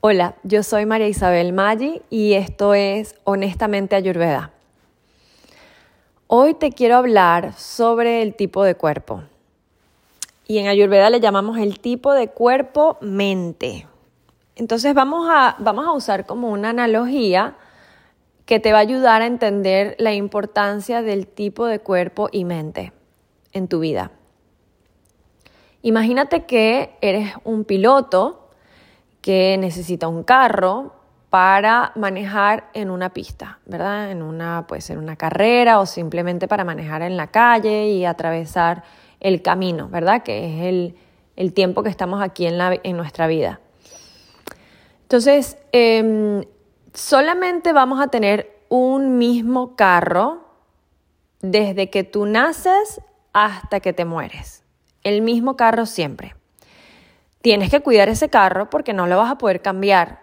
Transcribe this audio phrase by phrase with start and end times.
[0.00, 4.52] Hola, yo soy María Isabel Maggi y esto es Honestamente Ayurveda.
[6.28, 9.24] Hoy te quiero hablar sobre el tipo de cuerpo.
[10.46, 13.88] Y en Ayurveda le llamamos el tipo de cuerpo-mente.
[14.54, 17.56] Entonces vamos a, vamos a usar como una analogía
[18.46, 22.92] que te va a ayudar a entender la importancia del tipo de cuerpo y mente
[23.52, 24.12] en tu vida.
[25.82, 28.37] Imagínate que eres un piloto
[29.28, 30.94] que necesita un carro
[31.28, 34.10] para manejar en una pista, ¿verdad?
[34.10, 38.84] En una, puede ser una carrera o simplemente para manejar en la calle y atravesar
[39.20, 40.22] el camino, ¿verdad?
[40.22, 40.94] Que es
[41.36, 43.60] el, tiempo que estamos aquí en, la, en nuestra vida.
[45.02, 46.42] Entonces, em,
[46.94, 50.40] solamente vamos a tener un mismo carro
[51.42, 53.02] desde que tú naces
[53.34, 54.64] hasta que te mueres.
[55.02, 56.37] El mismo carro siempre
[57.42, 60.22] tienes que cuidar ese carro porque no lo vas a poder cambiar.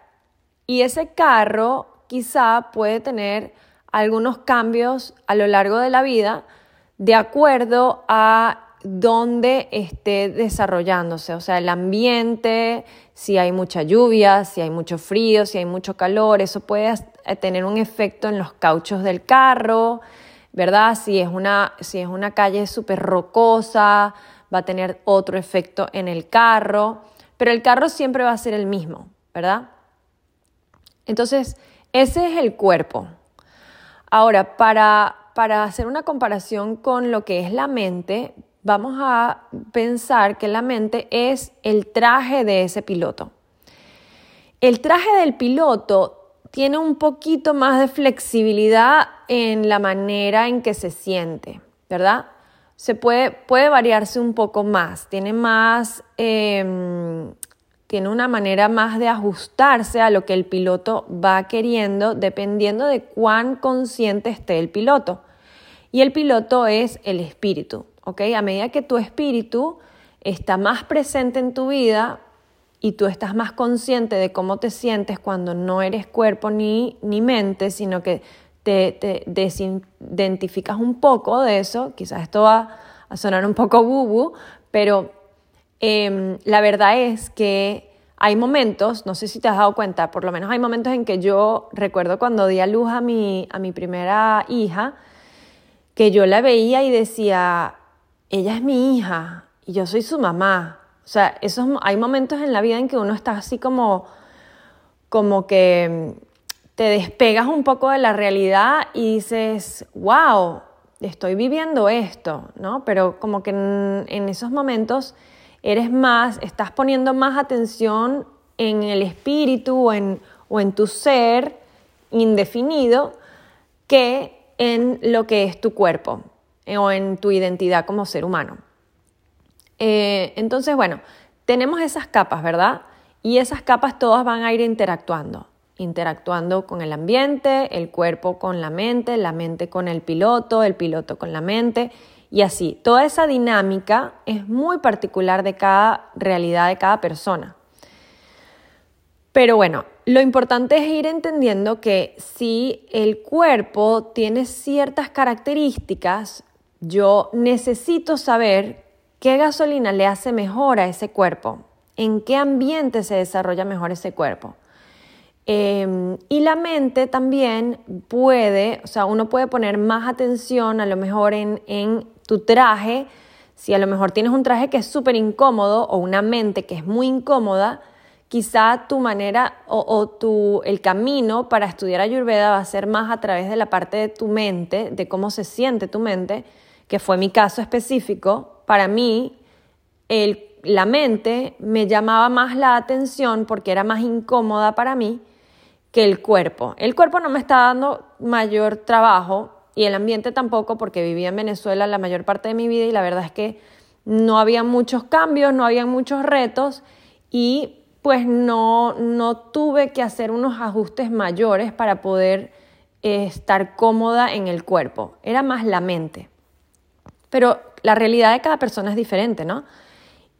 [0.68, 3.54] Y ese carro quizá puede tener
[3.92, 6.44] algunos cambios a lo largo de la vida
[6.98, 12.86] de acuerdo a dónde esté desarrollándose, o sea, el ambiente,
[13.16, 16.94] si hay mucha lluvia, si hay mucho frío, si hay mucho calor, eso puede
[17.40, 20.02] tener un efecto en los cauchos del carro,
[20.54, 20.96] ¿verdad?
[20.96, 24.14] Si es una, si es una calle súper rocosa,
[24.54, 27.02] va a tener otro efecto en el carro,
[27.38, 29.70] pero el carro siempre va a ser el mismo, ¿verdad?
[31.06, 31.58] Entonces,
[31.94, 33.08] ese es el cuerpo.
[34.10, 40.38] Ahora, para, para hacer una comparación con lo que es la mente, vamos a pensar
[40.38, 43.32] que la mente es el traje de ese piloto.
[44.62, 50.74] El traje del piloto tiene un poquito más de flexibilidad en la manera en que
[50.74, 52.28] se siente, ¿verdad?
[52.76, 57.34] Se puede, puede variarse un poco más, tiene más, em,
[57.88, 63.04] tiene una manera más de ajustarse a lo que el piloto va queriendo dependiendo de
[63.04, 65.22] cuán consciente esté el piloto.
[65.92, 68.22] Y el piloto es el espíritu, ¿ok?
[68.36, 69.80] A medida que tu espíritu
[70.22, 72.20] está más presente en tu vida
[72.82, 77.22] y tú estás más consciente de cómo te sientes cuando no eres cuerpo ni, ni
[77.22, 78.22] mente, sino que
[78.66, 82.78] te, desidentificas un poco de eso, quizás esto va
[83.08, 84.34] a sonar un poco bubu,
[84.72, 85.12] pero
[85.80, 90.24] em, la verdad es que hay momentos, no sé si te has dado cuenta, por
[90.24, 93.60] lo menos hay momentos en que yo recuerdo cuando di a luz a mi, a
[93.60, 94.96] mi primera hija,
[95.94, 97.76] que yo la veía y decía,
[98.30, 100.80] ella es mi hija y yo soy su mamá.
[101.06, 104.08] O sea, esos, hay momentos en la vida en que uno está así como,
[105.10, 106.16] como que
[106.76, 110.62] te despegas un poco de la realidad y dices, wow,
[111.00, 112.84] estoy viviendo esto, ¿no?
[112.84, 115.16] Pero como que en, esos momentos
[115.64, 118.28] eres más, estás poniendo más atención
[118.58, 121.58] en el espíritu o en, o en tu ser
[122.12, 123.14] indefinido
[123.88, 126.22] que en lo que es tu cuerpo
[126.66, 128.58] eh, o en tu identidad como ser humano.
[129.80, 131.02] Eh, entonces, bueno,
[131.46, 132.82] tenemos esas capas, ¿verdad?
[133.24, 135.48] Y esas capas todas van a ir interactuando
[135.78, 140.76] interactuando con el ambiente, el cuerpo con la mente, la mente con el piloto, el
[140.76, 141.92] piloto con la mente
[142.32, 142.80] y así.
[142.84, 147.56] Toda esa dinámica es muy particular de cada realidad de cada persona.
[149.32, 156.46] Pero bueno, lo importante es ir entendiendo que si el cuerpo tiene ciertas características,
[156.80, 158.86] yo necesito saber
[159.20, 161.66] qué gasolina le hace mejor a ese cuerpo,
[161.98, 164.56] en qué ambiente se desarrolla mejor ese cuerpo.
[165.48, 170.98] Em, y la mente también puede, o sea, uno puede poner más atención a lo
[170.98, 173.06] mejor en, en tu traje.
[173.54, 176.76] Si a lo mejor tienes un traje que es súper incómodo o una mente que
[176.76, 177.82] es muy incómoda,
[178.28, 183.12] quizá tu manera o, o tu, el camino para estudiar Ayurveda va a ser más
[183.12, 186.44] a través de la parte de tu mente, de cómo se siente tu mente,
[186.88, 188.64] que fue mi caso específico.
[188.66, 189.38] Para mí,
[190.10, 195.22] el, la mente me llamaba más la atención porque era más incómoda para mí
[195.96, 196.76] que el cuerpo.
[196.78, 201.38] El cuerpo no me está dando mayor trabajo y el ambiente tampoco porque vivía en
[201.38, 203.62] Venezuela la mayor parte de mi vida y la verdad es que
[204.04, 206.84] no había muchos cambios, no había muchos retos
[207.32, 212.52] y pues no, no tuve que hacer unos ajustes mayores para poder
[213.02, 215.16] eh, estar cómoda en el cuerpo.
[215.24, 216.28] Era más la mente.
[217.30, 219.64] Pero la realidad de cada persona es diferente, ¿no?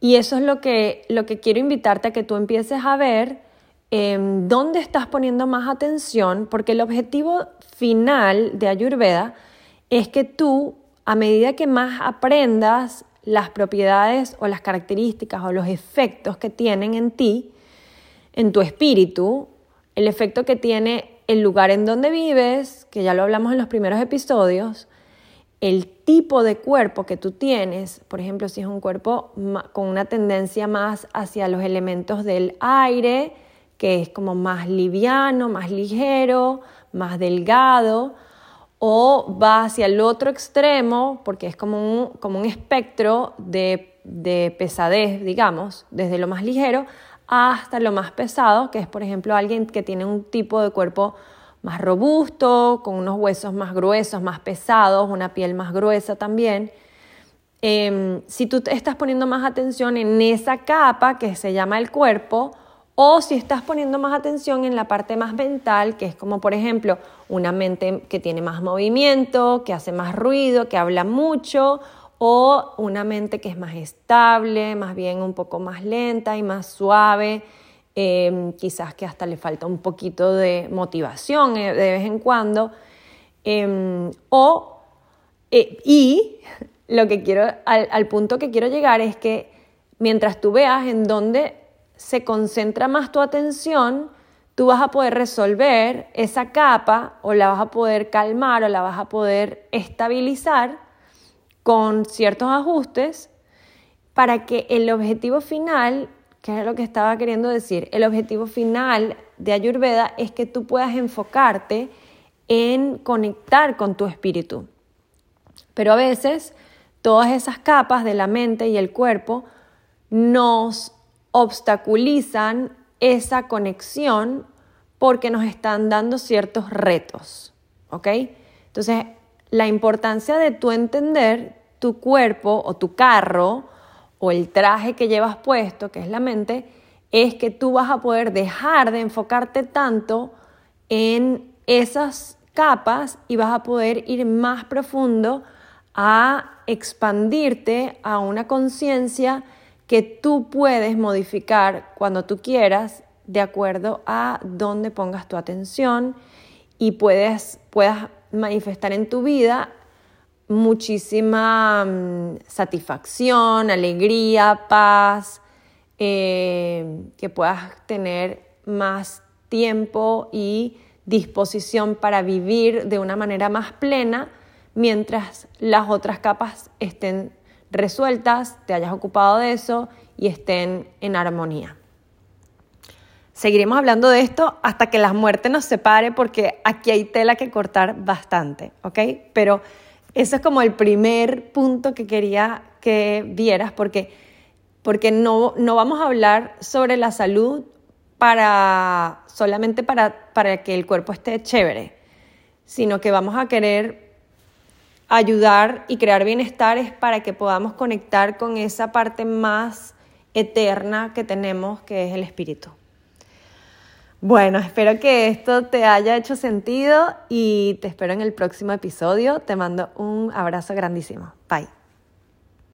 [0.00, 3.46] Y eso es lo que, lo que quiero invitarte a que tú empieces a ver
[3.92, 7.46] Em, dónde estás poniendo más atención, porque el objetivo
[7.76, 9.34] final de Ayurveda
[9.90, 10.74] es que tú,
[11.04, 16.94] a medida que más aprendas las propiedades o las características o los efectos que tienen
[16.94, 17.52] en ti,
[18.32, 19.48] en tu espíritu,
[19.94, 23.68] el efecto que tiene el lugar en donde vives, que ya lo hablamos en los
[23.68, 24.88] primeros episodios,
[25.60, 29.32] el tipo de cuerpo que tú tienes, por ejemplo, si es un cuerpo
[29.72, 33.32] con una tendencia más hacia los elementos del aire,
[33.78, 36.60] que es como más liviano, más ligero,
[36.92, 38.14] más delgado,
[38.78, 44.54] o va hacia el otro extremo, porque es como un, como un espectro de, de
[44.58, 46.86] pesadez, digamos, desde lo más ligero
[47.28, 51.14] hasta lo más pesado, que es por ejemplo alguien que tiene un tipo de cuerpo
[51.62, 56.70] más robusto, con unos huesos más gruesos, más pesados, una piel más gruesa también.
[57.62, 62.52] Em, si tú estás poniendo más atención en esa capa que se llama el cuerpo,
[62.98, 66.54] o si estás poniendo más atención en la parte más mental, que es como por
[66.54, 66.96] ejemplo
[67.28, 71.80] una mente que tiene más movimiento, que hace más ruido, que habla mucho,
[72.16, 76.64] o una mente que es más estable, más bien un poco más lenta y más
[76.64, 77.42] suave,
[77.94, 82.72] em, quizás que hasta le falta un poquito de motivación eh, de vez en cuando,
[83.44, 84.78] em, o,
[85.50, 86.38] eh, y
[86.88, 89.50] lo que quiero, al punto que quiero llegar es que
[89.98, 91.65] mientras tú veas en dónde
[91.96, 94.10] se concentra más tu atención,
[94.54, 98.82] tú vas a poder resolver esa capa o la vas a poder calmar o la
[98.82, 100.78] vas a poder estabilizar
[101.62, 103.30] con ciertos ajustes
[104.14, 106.08] para que el objetivo final,
[106.40, 110.66] que es lo que estaba queriendo decir, el objetivo final de Ayurveda es que tú
[110.66, 111.90] puedas enfocarte
[112.48, 114.68] en conectar con tu espíritu.
[115.74, 116.54] Pero a veces
[117.02, 119.44] todas esas capas de la mente y el cuerpo
[120.08, 120.95] nos
[121.38, 124.46] obstaculizan esa conexión
[124.98, 127.52] porque nos están dando ciertos retos,
[127.90, 128.06] ¿ok?
[128.68, 129.04] Entonces,
[129.50, 133.64] la importancia de tú entender tu cuerpo o tu carro
[134.18, 136.70] o el traje que llevas puesto, que es la mente,
[137.12, 140.32] es que tú vas a poder dejar de enfocarte tanto
[140.88, 145.42] en esas capas y vas a poder ir más profundo
[145.94, 149.44] a expandirte a una conciencia
[149.86, 156.14] que tú puedes modificar cuando tú quieras de acuerdo a dónde pongas tu atención
[156.78, 159.70] y puedes, puedas manifestar en tu vida
[160.48, 165.42] muchísima mm, satisfacción, alegría, paz,
[165.98, 174.28] eh, que puedas tener más tiempo y disposición para vivir de una manera más plena
[174.74, 177.32] mientras las otras capas estén
[177.70, 181.76] resueltas, te hayas ocupado de eso y estén en armonía.
[183.32, 187.50] Seguiremos hablando de esto hasta que la muerte nos separe porque aquí hay tela que
[187.50, 188.98] cortar bastante, ¿ok?
[189.34, 189.60] Pero
[190.14, 194.10] eso es como el primer punto que quería que vieras porque,
[194.82, 197.64] porque no, no vamos a hablar sobre la salud
[198.16, 201.94] para, solamente para, para que el cuerpo esté chévere,
[202.64, 204.05] sino que vamos a querer
[205.08, 209.94] ayudar y crear bienestares para que podamos conectar con esa parte más
[210.34, 212.70] eterna que tenemos, que es el espíritu.
[214.20, 219.40] Bueno, espero que esto te haya hecho sentido y te espero en el próximo episodio.
[219.40, 221.32] Te mando un abrazo grandísimo.
[221.48, 221.75] Bye.